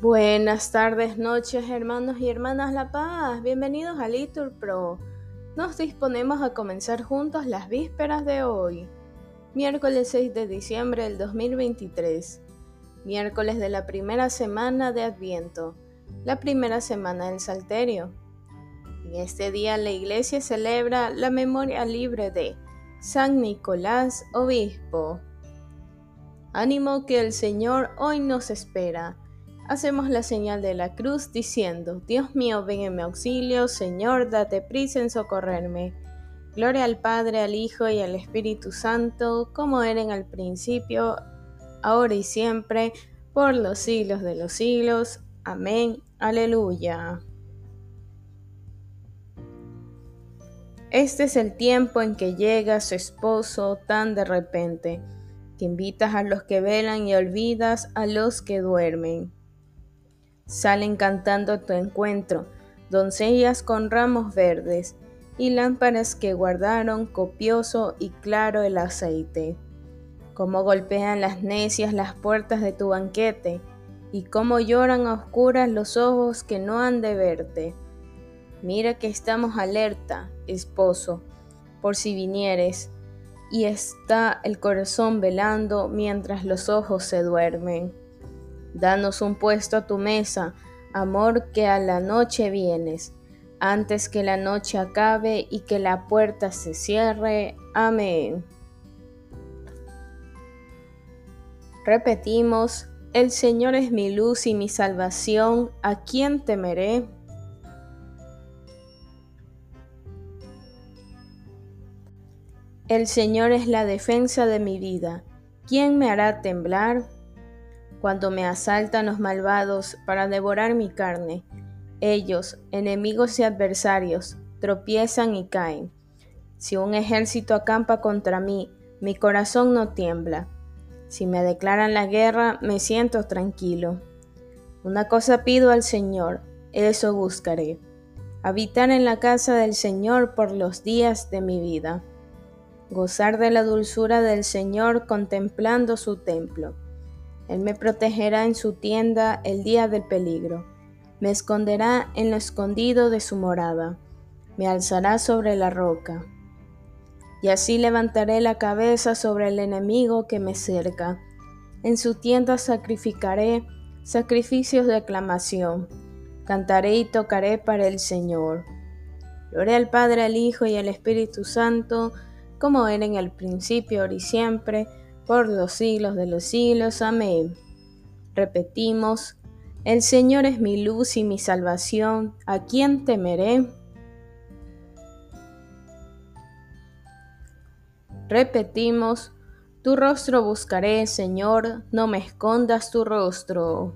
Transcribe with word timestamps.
Buenas 0.00 0.70
tardes, 0.70 1.18
noches, 1.18 1.68
hermanos 1.68 2.20
y 2.20 2.28
hermanas 2.28 2.72
La 2.72 2.92
Paz. 2.92 3.42
Bienvenidos 3.42 3.98
a 3.98 4.06
Litur 4.06 4.52
Pro. 4.52 5.00
Nos 5.56 5.76
disponemos 5.76 6.40
a 6.40 6.54
comenzar 6.54 7.02
juntos 7.02 7.46
las 7.46 7.68
vísperas 7.68 8.24
de 8.24 8.44
hoy, 8.44 8.86
miércoles 9.54 10.08
6 10.10 10.32
de 10.34 10.46
diciembre 10.46 11.02
del 11.02 11.18
2023, 11.18 12.40
miércoles 13.04 13.58
de 13.58 13.70
la 13.70 13.86
primera 13.86 14.30
semana 14.30 14.92
de 14.92 15.02
Adviento, 15.02 15.74
la 16.24 16.38
primera 16.38 16.80
semana 16.80 17.30
del 17.30 17.40
Salterio. 17.40 18.12
En 19.04 19.16
este 19.16 19.50
día 19.50 19.76
la 19.78 19.90
iglesia 19.90 20.40
celebra 20.40 21.10
la 21.10 21.30
memoria 21.30 21.84
libre 21.84 22.30
de 22.30 22.54
San 23.00 23.40
Nicolás, 23.40 24.24
obispo. 24.32 25.18
Ánimo 26.52 27.04
que 27.04 27.18
el 27.18 27.32
Señor 27.32 27.90
hoy 27.98 28.20
nos 28.20 28.50
espera 28.50 29.16
hacemos 29.68 30.08
la 30.08 30.22
señal 30.22 30.62
de 30.62 30.74
la 30.74 30.94
cruz 30.94 31.30
diciendo, 31.32 32.02
Dios 32.06 32.34
mío, 32.34 32.64
ven 32.64 32.80
en 32.80 32.96
mi 32.96 33.02
auxilio, 33.02 33.68
Señor, 33.68 34.30
date 34.30 34.62
prisa 34.62 35.00
en 35.00 35.10
socorrerme. 35.10 35.94
Gloria 36.56 36.84
al 36.84 36.98
Padre, 36.98 37.40
al 37.40 37.54
Hijo 37.54 37.88
y 37.88 38.00
al 38.00 38.14
Espíritu 38.14 38.72
Santo, 38.72 39.50
como 39.52 39.82
era 39.82 40.00
en 40.00 40.10
el 40.10 40.24
principio, 40.24 41.16
ahora 41.82 42.14
y 42.14 42.22
siempre, 42.22 42.92
por 43.32 43.54
los 43.54 43.78
siglos 43.78 44.22
de 44.22 44.34
los 44.34 44.52
siglos. 44.52 45.20
Amén. 45.44 46.02
Aleluya. 46.18 47.20
Este 50.90 51.24
es 51.24 51.36
el 51.36 51.56
tiempo 51.56 52.00
en 52.00 52.16
que 52.16 52.34
llega 52.34 52.80
su 52.80 52.94
esposo 52.94 53.78
tan 53.86 54.14
de 54.14 54.24
repente, 54.24 55.02
que 55.58 55.66
invitas 55.66 56.14
a 56.14 56.22
los 56.22 56.44
que 56.44 56.62
velan 56.62 57.06
y 57.06 57.14
olvidas 57.14 57.90
a 57.94 58.06
los 58.06 58.40
que 58.40 58.60
duermen. 58.60 59.37
Salen 60.48 60.96
cantando 60.96 61.52
a 61.52 61.58
tu 61.58 61.74
encuentro, 61.74 62.46
doncellas 62.88 63.62
con 63.62 63.90
ramos 63.90 64.34
verdes 64.34 64.96
y 65.36 65.50
lámparas 65.50 66.16
que 66.16 66.32
guardaron 66.32 67.04
copioso 67.04 67.96
y 67.98 68.08
claro 68.10 68.62
el 68.62 68.78
aceite. 68.78 69.56
Cómo 70.32 70.62
golpean 70.62 71.20
las 71.20 71.42
necias 71.42 71.92
las 71.92 72.14
puertas 72.14 72.62
de 72.62 72.72
tu 72.72 72.88
banquete, 72.88 73.60
y 74.10 74.24
cómo 74.24 74.58
lloran 74.58 75.06
a 75.06 75.12
oscuras 75.12 75.68
los 75.68 75.98
ojos 75.98 76.44
que 76.44 76.58
no 76.58 76.78
han 76.78 77.02
de 77.02 77.14
verte. 77.14 77.74
Mira 78.62 78.98
que 78.98 79.08
estamos 79.08 79.58
alerta, 79.58 80.30
esposo, 80.46 81.22
por 81.82 81.94
si 81.94 82.14
vinieres, 82.14 82.90
y 83.50 83.64
está 83.64 84.40
el 84.44 84.58
corazón 84.58 85.20
velando 85.20 85.88
mientras 85.88 86.46
los 86.46 86.70
ojos 86.70 87.04
se 87.04 87.22
duermen. 87.22 87.92
Danos 88.74 89.22
un 89.22 89.34
puesto 89.34 89.76
a 89.76 89.86
tu 89.86 89.98
mesa, 89.98 90.54
amor 90.92 91.50
que 91.52 91.66
a 91.66 91.78
la 91.78 92.00
noche 92.00 92.50
vienes, 92.50 93.12
antes 93.60 94.08
que 94.08 94.22
la 94.22 94.36
noche 94.36 94.78
acabe 94.78 95.46
y 95.50 95.60
que 95.60 95.78
la 95.78 96.06
puerta 96.06 96.52
se 96.52 96.74
cierre. 96.74 97.56
Amén. 97.74 98.44
Repetimos, 101.84 102.86
el 103.14 103.30
Señor 103.30 103.74
es 103.74 103.90
mi 103.90 104.14
luz 104.14 104.46
y 104.46 104.54
mi 104.54 104.68
salvación, 104.68 105.70
¿a 105.82 106.04
quién 106.04 106.44
temeré? 106.44 107.08
El 112.88 113.06
Señor 113.06 113.52
es 113.52 113.66
la 113.66 113.84
defensa 113.84 114.46
de 114.46 114.60
mi 114.60 114.78
vida, 114.78 115.22
¿quién 115.66 115.98
me 115.98 116.10
hará 116.10 116.42
temblar? 116.42 117.04
Cuando 118.00 118.30
me 118.30 118.46
asaltan 118.46 119.06
los 119.06 119.18
malvados 119.18 119.96
para 120.06 120.28
devorar 120.28 120.74
mi 120.74 120.88
carne. 120.88 121.44
Ellos, 122.00 122.58
enemigos 122.70 123.38
y 123.38 123.42
adversarios, 123.42 124.38
tropiezan 124.60 125.34
y 125.34 125.48
caen. 125.48 125.90
Si 126.58 126.76
un 126.76 126.94
ejército 126.94 127.54
acampa 127.54 128.00
contra 128.00 128.40
mí, 128.40 128.70
mi 129.00 129.14
corazón 129.14 129.74
no 129.74 129.94
tiembla. 129.94 130.48
Si 131.08 131.26
me 131.26 131.42
declaran 131.42 131.94
la 131.94 132.06
guerra, 132.06 132.58
me 132.62 132.80
siento 132.80 133.24
tranquilo. 133.24 134.00
Una 134.84 135.08
cosa 135.08 135.44
pido 135.44 135.70
al 135.70 135.82
Señor, 135.82 136.42
eso 136.72 137.14
buscaré. 137.14 137.78
Habitar 138.42 138.90
en 138.90 139.04
la 139.04 139.18
casa 139.18 139.56
del 139.56 139.74
Señor 139.74 140.34
por 140.34 140.52
los 140.52 140.84
días 140.84 141.30
de 141.30 141.40
mi 141.40 141.60
vida. 141.60 142.04
Gozar 142.90 143.38
de 143.38 143.50
la 143.50 143.64
dulzura 143.64 144.20
del 144.20 144.44
Señor 144.44 145.06
contemplando 145.06 145.96
su 145.96 146.16
templo 146.16 146.74
él 147.48 147.60
me 147.60 147.74
protegerá 147.74 148.44
en 148.44 148.54
su 148.54 148.74
tienda 148.74 149.40
el 149.44 149.64
día 149.64 149.88
del 149.88 150.02
peligro. 150.02 150.66
Me 151.20 151.30
esconderá 151.30 152.10
en 152.14 152.30
lo 152.30 152.36
escondido 152.36 153.10
de 153.10 153.20
su 153.20 153.36
morada. 153.36 153.98
Me 154.56 154.68
alzará 154.68 155.18
sobre 155.18 155.56
la 155.56 155.70
roca. 155.70 156.24
Y 157.42 157.48
así 157.48 157.78
levantaré 157.78 158.40
la 158.40 158.58
cabeza 158.58 159.14
sobre 159.14 159.48
el 159.48 159.58
enemigo 159.58 160.26
que 160.26 160.40
me 160.40 160.54
cerca. 160.54 161.18
En 161.82 161.96
su 161.96 162.14
tienda 162.14 162.58
sacrificaré 162.58 163.64
sacrificios 164.02 164.86
de 164.86 164.96
aclamación. 164.96 165.88
Cantaré 166.44 166.96
y 166.96 167.04
tocaré 167.04 167.58
para 167.58 167.86
el 167.86 167.98
Señor. 167.98 168.64
Gloria 169.52 169.76
al 169.76 169.88
Padre, 169.88 170.22
al 170.22 170.36
Hijo 170.36 170.66
y 170.66 170.76
al 170.76 170.88
Espíritu 170.88 171.44
Santo, 171.44 172.12
como 172.58 172.86
era 172.88 173.04
en 173.04 173.14
el 173.14 173.30
principio, 173.30 174.02
ahora 174.02 174.14
y 174.14 174.20
siempre, 174.20 174.86
por 175.28 175.46
los 175.46 175.72
siglos 175.72 176.16
de 176.16 176.26
los 176.26 176.42
siglos. 176.42 177.02
Amén. 177.02 177.54
Repetimos, 178.34 179.36
el 179.84 180.00
Señor 180.00 180.46
es 180.46 180.58
mi 180.58 180.82
luz 180.82 181.18
y 181.18 181.22
mi 181.22 181.38
salvación, 181.38 182.34
¿a 182.46 182.64
quién 182.64 183.04
temeré? 183.04 183.68
Repetimos, 188.28 189.32
tu 189.82 189.96
rostro 189.96 190.42
buscaré, 190.42 191.06
Señor, 191.06 191.84
no 191.92 192.06
me 192.06 192.18
escondas 192.18 192.90
tu 192.90 193.04
rostro. 193.04 193.92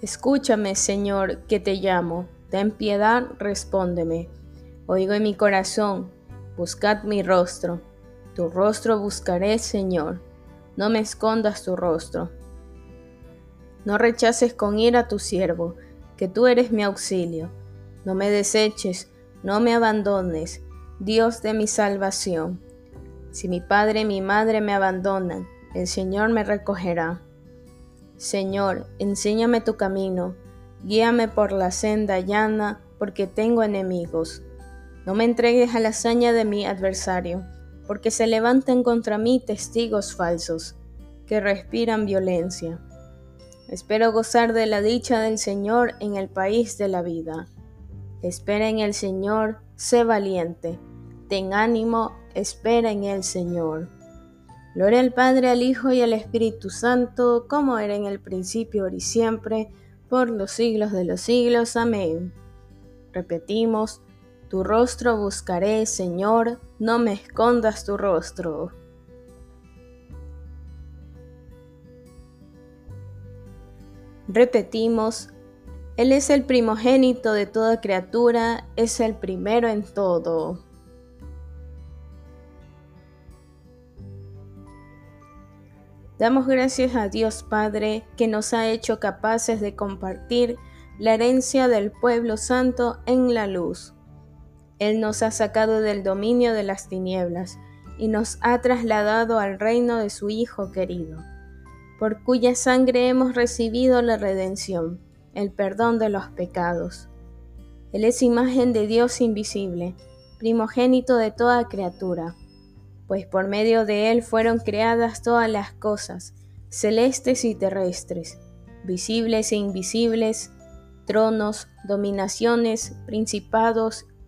Escúchame, 0.00 0.74
Señor, 0.74 1.42
que 1.46 1.60
te 1.60 1.74
llamo. 1.74 2.26
Ten 2.50 2.72
piedad, 2.72 3.28
respóndeme. 3.38 4.28
Oigo 4.86 5.12
en 5.12 5.22
mi 5.22 5.34
corazón 5.36 6.21
Buscad 6.56 7.04
mi 7.04 7.22
rostro, 7.22 7.80
tu 8.34 8.48
rostro 8.48 8.98
buscaré, 8.98 9.58
Señor, 9.58 10.20
no 10.76 10.88
me 10.88 11.00
escondas 11.00 11.64
tu 11.64 11.76
rostro. 11.76 12.30
No 13.84 13.98
rechaces 13.98 14.54
con 14.54 14.78
ira 14.78 15.00
a 15.00 15.08
tu 15.08 15.18
siervo, 15.18 15.76
que 16.16 16.28
tú 16.28 16.46
eres 16.46 16.70
mi 16.70 16.82
auxilio. 16.82 17.50
No 18.04 18.14
me 18.14 18.30
deseches, 18.30 19.10
no 19.42 19.60
me 19.60 19.74
abandones, 19.74 20.62
Dios 20.98 21.42
de 21.42 21.52
mi 21.52 21.66
salvación. 21.66 22.60
Si 23.32 23.48
mi 23.48 23.60
padre 23.60 24.00
y 24.00 24.04
mi 24.04 24.20
madre 24.20 24.60
me 24.60 24.74
abandonan, 24.74 25.48
el 25.74 25.86
Señor 25.86 26.30
me 26.30 26.44
recogerá. 26.44 27.22
Señor, 28.16 28.86
enséñame 28.98 29.60
tu 29.60 29.76
camino, 29.76 30.36
guíame 30.84 31.28
por 31.28 31.52
la 31.52 31.70
senda 31.70 32.20
llana, 32.20 32.80
porque 32.98 33.26
tengo 33.26 33.62
enemigos. 33.62 34.42
No 35.04 35.14
me 35.14 35.24
entregues 35.24 35.74
a 35.74 35.80
la 35.80 35.88
hazaña 35.88 36.32
de 36.32 36.44
mi 36.44 36.64
adversario, 36.64 37.44
porque 37.86 38.10
se 38.10 38.26
levantan 38.26 38.82
contra 38.82 39.18
mí 39.18 39.42
testigos 39.44 40.14
falsos, 40.14 40.76
que 41.26 41.40
respiran 41.40 42.06
violencia. 42.06 42.80
Espero 43.68 44.12
gozar 44.12 44.52
de 44.52 44.66
la 44.66 44.80
dicha 44.80 45.20
del 45.20 45.38
Señor 45.38 45.94
en 46.00 46.16
el 46.16 46.28
país 46.28 46.78
de 46.78 46.88
la 46.88 47.02
vida. 47.02 47.48
Espera 48.22 48.68
en 48.68 48.78
el 48.78 48.94
Señor, 48.94 49.58
sé 49.76 50.04
valiente. 50.04 50.78
Ten 51.28 51.54
ánimo, 51.54 52.12
espera 52.34 52.92
en 52.92 53.04
el 53.04 53.24
Señor. 53.24 53.88
Gloria 54.74 55.00
al 55.00 55.12
Padre, 55.12 55.48
al 55.48 55.62
Hijo 55.62 55.92
y 55.92 56.00
al 56.00 56.12
Espíritu 56.12 56.70
Santo, 56.70 57.46
como 57.48 57.78
era 57.78 57.94
en 57.94 58.06
el 58.06 58.20
principio, 58.20 58.84
ahora 58.84 58.96
y 58.96 59.00
siempre, 59.00 59.70
por 60.08 60.30
los 60.30 60.50
siglos 60.52 60.92
de 60.92 61.04
los 61.04 61.20
siglos. 61.20 61.76
Amén. 61.76 62.32
Repetimos, 63.12 64.02
tu 64.52 64.62
rostro 64.62 65.16
buscaré, 65.16 65.86
Señor, 65.86 66.60
no 66.78 66.98
me 66.98 67.14
escondas 67.14 67.86
tu 67.86 67.96
rostro. 67.96 68.70
Repetimos, 74.28 75.30
Él 75.96 76.12
es 76.12 76.28
el 76.28 76.44
primogénito 76.44 77.32
de 77.32 77.46
toda 77.46 77.80
criatura, 77.80 78.68
es 78.76 79.00
el 79.00 79.14
primero 79.14 79.68
en 79.68 79.84
todo. 79.84 80.58
Damos 86.18 86.46
gracias 86.46 86.94
a 86.94 87.08
Dios 87.08 87.42
Padre 87.42 88.04
que 88.18 88.28
nos 88.28 88.52
ha 88.52 88.68
hecho 88.68 89.00
capaces 89.00 89.62
de 89.62 89.74
compartir 89.74 90.58
la 90.98 91.14
herencia 91.14 91.68
del 91.68 91.90
pueblo 91.90 92.36
santo 92.36 92.98
en 93.06 93.32
la 93.32 93.46
luz. 93.46 93.94
Él 94.88 95.00
nos 95.00 95.22
ha 95.22 95.30
sacado 95.30 95.80
del 95.80 96.02
dominio 96.02 96.54
de 96.54 96.64
las 96.64 96.88
tinieblas 96.88 97.58
y 97.98 98.08
nos 98.08 98.38
ha 98.40 98.60
trasladado 98.60 99.38
al 99.38 99.60
reino 99.60 99.98
de 99.98 100.10
su 100.10 100.28
Hijo 100.28 100.72
querido. 100.72 101.18
por 101.98 102.24
cuya 102.24 102.56
sangre 102.56 103.08
hemos 103.08 103.36
recibido 103.36 104.02
la 104.02 104.16
redención, 104.16 104.98
el 105.34 105.52
perdón 105.52 106.00
de 106.00 106.08
los 106.08 106.30
pecados. 106.30 107.08
Él 107.92 108.04
es 108.04 108.22
imagen 108.22 108.72
de 108.72 108.88
Dios 108.88 109.20
invisible, 109.20 109.94
primogénito 110.40 111.16
de 111.16 111.30
toda 111.30 111.68
criatura, 111.68 112.34
pues 113.06 113.24
por 113.26 113.46
medio 113.46 113.84
de 113.84 114.10
Él 114.10 114.22
fueron 114.24 114.58
creadas 114.58 115.22
todas 115.22 115.48
las 115.48 115.74
cosas, 115.74 116.34
celestes 116.70 117.44
y 117.44 117.54
terrestres, 117.54 118.40
visibles 118.84 119.52
e 119.52 119.56
invisibles, 119.56 120.50
tronos, 121.06 121.68
dominaciones, 121.86 122.96
principados, 123.06 124.06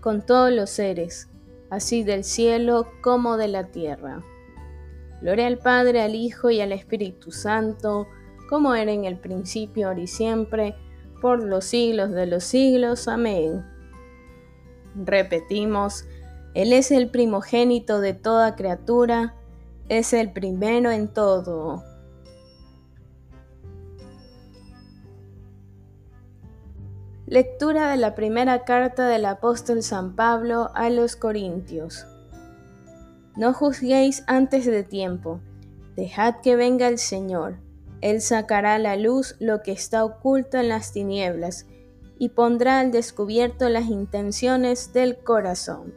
con 0.00 0.24
todos 0.24 0.52
los 0.52 0.70
seres, 0.70 1.28
así 1.70 2.02
del 2.02 2.24
cielo 2.24 2.90
como 3.02 3.36
de 3.36 3.48
la 3.48 3.64
tierra. 3.64 4.22
Gloria 5.20 5.46
al 5.46 5.58
Padre, 5.58 6.00
al 6.00 6.14
Hijo 6.14 6.50
y 6.50 6.60
al 6.60 6.72
Espíritu 6.72 7.30
Santo, 7.30 8.06
como 8.48 8.74
era 8.74 8.90
en 8.90 9.04
el 9.04 9.18
principio, 9.18 9.88
ahora 9.88 10.00
y 10.00 10.06
siempre, 10.06 10.74
por 11.20 11.42
los 11.42 11.66
siglos 11.66 12.10
de 12.10 12.26
los 12.26 12.44
siglos. 12.44 13.06
Amén. 13.06 13.64
Repetimos, 14.94 16.04
Él 16.54 16.72
es 16.72 16.90
el 16.90 17.10
primogénito 17.10 18.00
de 18.00 18.14
toda 18.14 18.56
criatura, 18.56 19.34
es 19.88 20.12
el 20.12 20.32
primero 20.32 20.90
en 20.90 21.12
todo. 21.12 21.84
Lectura 27.30 27.88
de 27.88 27.96
la 27.96 28.16
primera 28.16 28.64
carta 28.64 29.06
del 29.06 29.24
apóstol 29.24 29.84
San 29.84 30.16
Pablo 30.16 30.72
a 30.74 30.90
los 30.90 31.14
Corintios. 31.14 32.04
No 33.36 33.52
juzguéis 33.52 34.24
antes 34.26 34.66
de 34.66 34.82
tiempo, 34.82 35.40
dejad 35.94 36.40
que 36.42 36.56
venga 36.56 36.88
el 36.88 36.98
Señor. 36.98 37.60
Él 38.00 38.20
sacará 38.20 38.74
a 38.74 38.78
la 38.80 38.96
luz 38.96 39.36
lo 39.38 39.62
que 39.62 39.70
está 39.70 40.04
oculto 40.04 40.58
en 40.58 40.68
las 40.68 40.92
tinieblas 40.92 41.68
y 42.18 42.30
pondrá 42.30 42.80
al 42.80 42.90
descubierto 42.90 43.68
las 43.68 43.86
intenciones 43.86 44.92
del 44.92 45.22
corazón. 45.22 45.94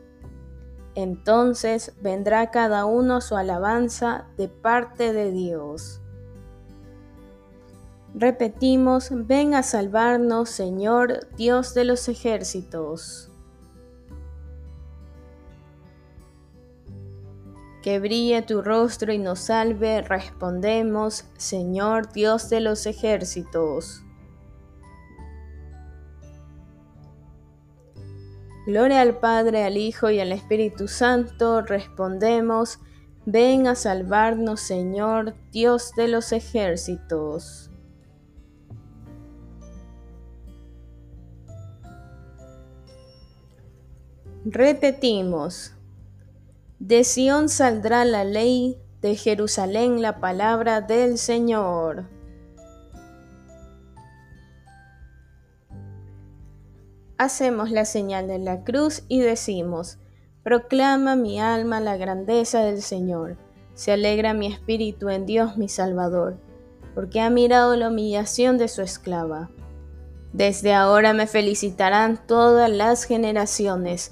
Entonces 0.93 1.93
vendrá 1.99 2.51
cada 2.51 2.85
uno 2.85 3.21
su 3.21 3.35
alabanza 3.35 4.27
de 4.37 4.49
parte 4.49 5.13
de 5.13 5.31
Dios. 5.31 6.02
Repetimos, 8.15 9.09
ven 9.11 9.55
a 9.55 9.63
salvarnos, 9.63 10.49
Señor, 10.49 11.27
Dios 11.35 11.73
de 11.73 11.83
los 11.83 12.07
ejércitos. 12.07 13.31
Que 17.81 17.99
brille 17.99 18.43
tu 18.43 18.61
rostro 18.61 19.11
y 19.11 19.17
nos 19.17 19.39
salve, 19.39 20.03
respondemos, 20.03 21.25
Señor 21.37 22.13
Dios 22.13 22.49
de 22.49 22.61
los 22.61 22.85
ejércitos. 22.85 24.03
Gloria 28.67 29.01
al 29.01 29.17
Padre, 29.17 29.63
al 29.63 29.75
Hijo 29.75 30.11
y 30.11 30.19
al 30.19 30.31
Espíritu 30.31 30.87
Santo, 30.87 31.61
respondemos, 31.63 32.79
ven 33.25 33.67
a 33.67 33.75
salvarnos, 33.75 34.61
Señor 34.61 35.33
Dios 35.51 35.93
de 35.97 36.07
los 36.07 36.31
ejércitos. 36.31 37.72
Repetimos, 44.45 45.71
de 46.77 47.05
Sión 47.05 47.47
saldrá 47.47 48.03
la 48.03 48.25
ley, 48.25 48.77
de 49.01 49.15
Jerusalén 49.15 50.01
la 50.01 50.19
palabra 50.19 50.81
del 50.81 51.17
Señor. 51.17 52.09
Hacemos 57.17 57.71
la 57.71 57.85
señal 57.85 58.27
de 58.27 58.39
la 58.39 58.65
cruz 58.65 59.03
y 59.07 59.21
decimos, 59.21 59.97
Proclama 60.43 61.15
mi 61.15 61.39
alma 61.39 61.79
la 61.79 61.95
grandeza 61.95 62.65
del 62.65 62.81
Señor, 62.81 63.37
se 63.75 63.93
alegra 63.93 64.33
mi 64.33 64.47
espíritu 64.47 65.07
en 65.07 65.25
Dios 65.25 65.55
mi 65.55 65.69
Salvador, 65.69 66.37
porque 66.95 67.21
ha 67.21 67.29
mirado 67.29 67.77
la 67.77 67.87
humillación 67.87 68.57
de 68.57 68.67
su 68.67 68.81
esclava. 68.81 69.51
Desde 70.33 70.73
ahora 70.73 71.13
me 71.13 71.27
felicitarán 71.27 72.19
todas 72.27 72.69
las 72.69 73.05
generaciones, 73.05 74.11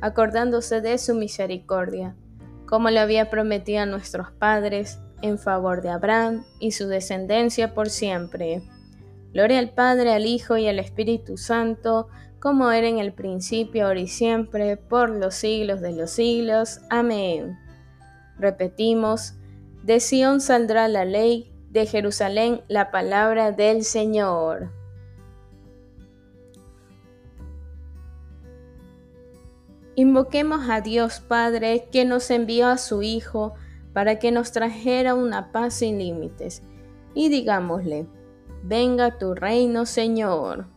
acordándose 0.00 0.80
de 0.80 0.98
su 0.98 1.14
misericordia, 1.14 2.14
como 2.66 2.90
le 2.90 3.00
había 3.00 3.30
prometido 3.30 3.82
a 3.82 3.86
nuestros 3.86 4.30
padres, 4.32 4.98
en 5.22 5.38
favor 5.38 5.82
de 5.82 5.90
Abraham 5.90 6.44
y 6.60 6.72
su 6.72 6.86
descendencia 6.86 7.74
por 7.74 7.90
siempre. 7.90 8.62
Gloria 9.32 9.58
al 9.58 9.70
Padre, 9.70 10.12
al 10.12 10.26
Hijo 10.26 10.56
y 10.56 10.68
al 10.68 10.78
Espíritu 10.78 11.36
Santo, 11.36 12.08
como 12.40 12.70
era 12.70 12.88
en 12.88 12.98
el 12.98 13.12
principio, 13.12 13.86
ahora 13.86 14.00
y 14.00 14.08
siempre, 14.08 14.76
por 14.76 15.10
los 15.10 15.34
siglos 15.34 15.80
de 15.80 15.92
los 15.92 16.10
siglos. 16.10 16.80
Amén. 16.88 17.58
Repetimos, 18.38 19.34
de 19.82 20.00
Sión 20.00 20.40
saldrá 20.40 20.88
la 20.88 21.04
ley, 21.04 21.52
de 21.70 21.86
Jerusalén 21.86 22.62
la 22.68 22.90
palabra 22.90 23.52
del 23.52 23.84
Señor. 23.84 24.77
Invoquemos 29.98 30.70
a 30.70 30.80
Dios 30.80 31.18
Padre 31.18 31.88
que 31.90 32.04
nos 32.04 32.30
envió 32.30 32.68
a 32.68 32.78
su 32.78 33.02
Hijo 33.02 33.54
para 33.92 34.20
que 34.20 34.30
nos 34.30 34.52
trajera 34.52 35.16
una 35.16 35.50
paz 35.50 35.74
sin 35.74 35.98
límites, 35.98 36.62
y 37.14 37.30
digámosle, 37.30 38.06
venga 38.62 39.18
tu 39.18 39.34
reino 39.34 39.86
Señor. 39.86 40.68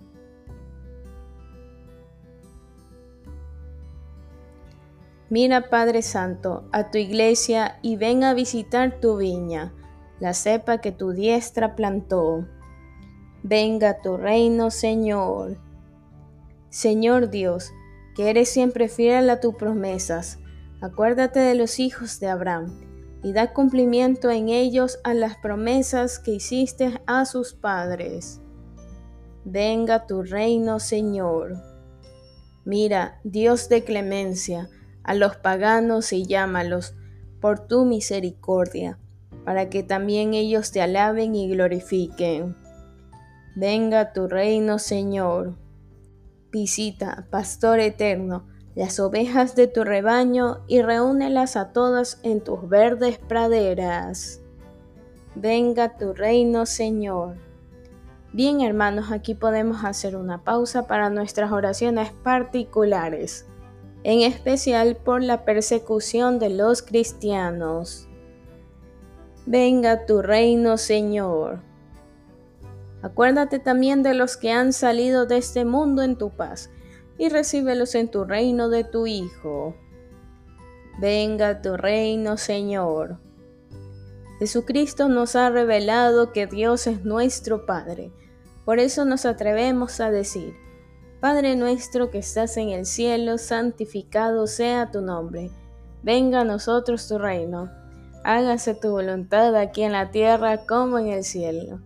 Mira 5.30 5.70
Padre 5.70 6.01
Santo 6.01 6.63
a 6.72 6.90
tu 6.90 6.98
iglesia 6.98 7.78
y 7.84 7.98
ven 7.98 8.24
a 8.24 8.34
visitar 8.34 9.00
tu 9.01 9.18
viña, 9.18 9.72
la 10.20 10.34
cepa 10.34 10.80
que 10.80 10.92
tu 10.92 11.12
diestra 11.12 11.75
plantó. 11.75 12.48
Venga 13.44 14.01
tu 14.01 14.18
reino 14.18 14.72
Señor. 14.72 15.58
Señor 16.72 17.30
Dios, 17.30 17.72
que 18.15 18.30
eres 18.30 18.50
siempre 18.50 18.89
fiel 18.89 19.30
a 19.30 19.39
tus 19.39 19.56
promesas. 19.56 20.39
Acuérdate 20.82 21.39
de 21.39 21.56
los 21.56 21.80
hijos 21.80 22.20
de 22.20 22.27
Abraham 22.27 22.72
y 23.24 23.34
da 23.34 23.53
cumplimiento 23.53 24.32
en 24.32 24.50
ellos 24.50 25.00
a 25.03 25.13
las 25.13 25.38
promesas 25.38 26.20
que 26.20 26.32
hiciste 26.32 27.00
a 27.06 27.25
sus 27.25 27.53
padres. 27.53 28.41
Venga 29.46 30.08
tu 30.08 30.24
reino, 30.24 30.80
Señor. 30.80 31.58
Mira, 32.65 33.20
Dios 33.24 33.70
de 33.70 33.84
clemencia, 33.84 34.70
a 35.03 35.15
los 35.15 35.36
paganos 35.36 36.13
y 36.13 36.25
llámalos 36.25 36.96
por 37.39 37.68
tu 37.68 37.86
misericordia, 37.86 39.00
para 39.46 39.70
que 39.70 39.82
también 39.82 40.36
ellos 40.36 40.72
te 40.72 40.82
alaben 40.82 41.36
y 41.36 41.50
glorifiquen. 41.50 42.56
Venga 43.56 44.13
tu 44.13 44.27
reino, 44.27 44.77
Señor. 44.77 45.56
Visita, 46.51 47.27
Pastor 47.29 47.79
eterno, 47.79 48.46
las 48.75 49.00
ovejas 49.00 49.55
de 49.55 49.67
tu 49.67 49.86
rebaño 49.86 50.60
y 50.67 50.81
reúnelas 50.81 51.55
a 51.55 51.72
todas 51.72 52.20
en 52.24 52.41
tus 52.41 52.67
verdes 52.67 53.20
praderas. 53.20 54.41
Venga 55.36 55.98
tu 55.98 56.13
reino, 56.13 56.65
Señor. 56.65 57.38
Bien 58.34 58.60
hermanos, 58.60 59.12
aquí 59.12 59.34
podemos 59.34 59.86
hacer 59.86 60.17
una 60.17 60.43
pausa 60.43 60.88
para 60.88 61.10
nuestras 61.10 61.53
oraciones 61.53 62.12
particulares, 62.12 63.46
en 64.03 64.22
especial 64.22 64.98
por 64.98 65.24
la 65.24 65.46
persecución 65.46 66.38
de 66.38 66.50
los 66.50 66.81
cristianos. 66.81 68.10
Venga 69.46 70.05
tu 70.05 70.22
reino, 70.22 70.77
Señor. 70.77 71.71
Acuérdate 73.01 73.60
también 73.60 74.03
de 74.03 74.13
los 74.13 74.38
que 74.38 74.51
han 74.51 74.74
salido 74.74 75.25
de 75.25 75.38
este 75.38 75.65
mundo 75.65 76.03
en 76.03 76.17
tu 76.17 76.29
paz, 76.29 76.70
y 77.17 77.29
recíbelos 77.29 77.96
en 77.96 78.10
tu 78.10 78.24
reino 78.24 78.70
de 78.70 78.84
tu 78.84 79.08
Hijo. 79.08 79.75
Venga 81.00 81.62
tu 81.62 81.77
reino, 81.77 82.38
Señor. 82.38 83.20
Jesucristo 84.39 85.08
nos 85.08 85.36
ha 85.36 85.50
revelado 85.50 86.31
que 86.31 86.48
Dios 86.48 86.88
es 86.88 87.05
nuestro 87.05 87.65
Padre. 87.65 88.12
Por 88.65 88.79
eso 88.79 89.05
nos 89.05 89.25
atrevemos 89.25 90.00
a 90.00 90.10
decir, 90.10 90.55
Padre 91.20 91.55
nuestro 91.55 92.10
que 92.10 92.17
estás 92.17 92.58
en 92.58 92.70
el 92.70 92.88
cielo, 92.88 93.38
santificado 93.38 94.48
sea 94.48 94.89
tu 94.89 95.01
nombre. 95.01 95.51
Venga 96.01 96.41
a 96.41 96.46
nosotros 96.46 97.08
tu 97.08 97.20
reino. 97.20 97.70
Hágase 98.24 98.74
tu 98.74 98.89
voluntad 98.89 99.55
aquí 99.55 99.84
en 99.84 99.91
la 99.91 100.10
tierra 100.10 100.65
como 100.65 100.98
en 100.98 101.08
el 101.08 101.24
cielo. 101.24 101.79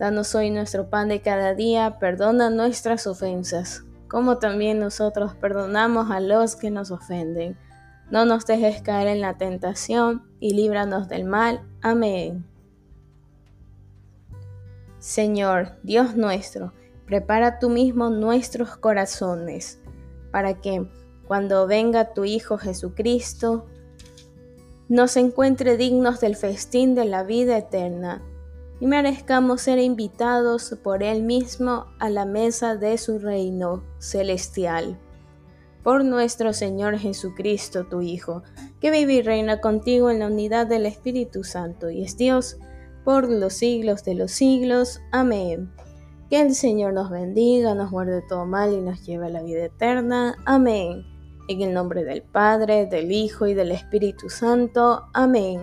Danos 0.00 0.34
hoy 0.34 0.50
nuestro 0.50 0.90
pan 0.90 1.08
de 1.08 1.20
cada 1.20 1.54
día, 1.54 2.00
perdona 2.00 2.50
nuestras 2.50 3.06
ofensas, 3.06 3.84
como 4.08 4.38
también 4.38 4.80
nosotros 4.80 5.36
perdonamos 5.36 6.10
a 6.10 6.18
los 6.18 6.56
que 6.56 6.72
nos 6.72 6.90
ofenden 6.90 7.56
no 8.10 8.24
nos 8.24 8.44
dejes 8.44 8.82
caer 8.82 9.06
en 9.06 9.20
la 9.20 9.38
tentación 9.38 10.24
y 10.40 10.54
líbranos 10.54 11.08
del 11.08 11.24
mal. 11.24 11.62
Amén. 11.80 12.44
Señor, 14.98 15.78
Dios 15.84 16.16
nuestro, 16.16 16.72
prepara 17.06 17.60
tú 17.60 17.70
mismo 17.70 18.10
nuestros 18.10 18.76
corazones, 18.76 19.80
para 20.32 20.60
que, 20.60 20.90
cuando 21.26 21.68
venga 21.68 22.12
tu 22.12 22.24
Hijo 22.24 22.58
Jesucristo, 22.58 23.66
nos 24.88 25.16
encuentre 25.16 25.76
dignos 25.76 26.20
del 26.20 26.34
festín 26.34 26.96
de 26.96 27.04
la 27.04 27.22
vida 27.22 27.56
eterna 27.56 28.22
y 28.80 28.86
merezcamos 28.86 29.62
ser 29.62 29.78
invitados 29.78 30.74
por 30.82 31.02
Él 31.02 31.22
mismo 31.22 31.86
a 31.98 32.08
la 32.10 32.24
mesa 32.24 32.76
de 32.76 32.96
su 32.98 33.18
reino 33.18 33.84
celestial 33.98 34.98
por 35.82 36.04
nuestro 36.04 36.52
Señor 36.52 36.98
Jesucristo, 36.98 37.84
tu 37.84 38.02
Hijo, 38.02 38.42
que 38.80 38.90
vive 38.90 39.14
y 39.14 39.22
reina 39.22 39.60
contigo 39.60 40.10
en 40.10 40.20
la 40.20 40.26
unidad 40.26 40.66
del 40.66 40.86
Espíritu 40.86 41.44
Santo 41.44 41.90
y 41.90 42.02
es 42.04 42.16
Dios 42.16 42.58
por 43.04 43.28
los 43.28 43.54
siglos 43.54 44.04
de 44.04 44.14
los 44.14 44.30
siglos. 44.32 45.00
Amén. 45.10 45.70
Que 46.28 46.40
el 46.40 46.54
Señor 46.54 46.92
nos 46.92 47.10
bendiga, 47.10 47.74
nos 47.74 47.90
guarde 47.90 48.22
todo 48.28 48.46
mal 48.46 48.72
y 48.72 48.80
nos 48.80 49.04
lleve 49.04 49.26
a 49.26 49.30
la 49.30 49.42
vida 49.42 49.64
eterna. 49.64 50.36
Amén. 50.44 51.04
En 51.48 51.62
el 51.62 51.72
nombre 51.72 52.04
del 52.04 52.22
Padre, 52.22 52.86
del 52.86 53.10
Hijo 53.10 53.46
y 53.46 53.54
del 53.54 53.72
Espíritu 53.72 54.28
Santo. 54.28 55.06
Amén. 55.12 55.62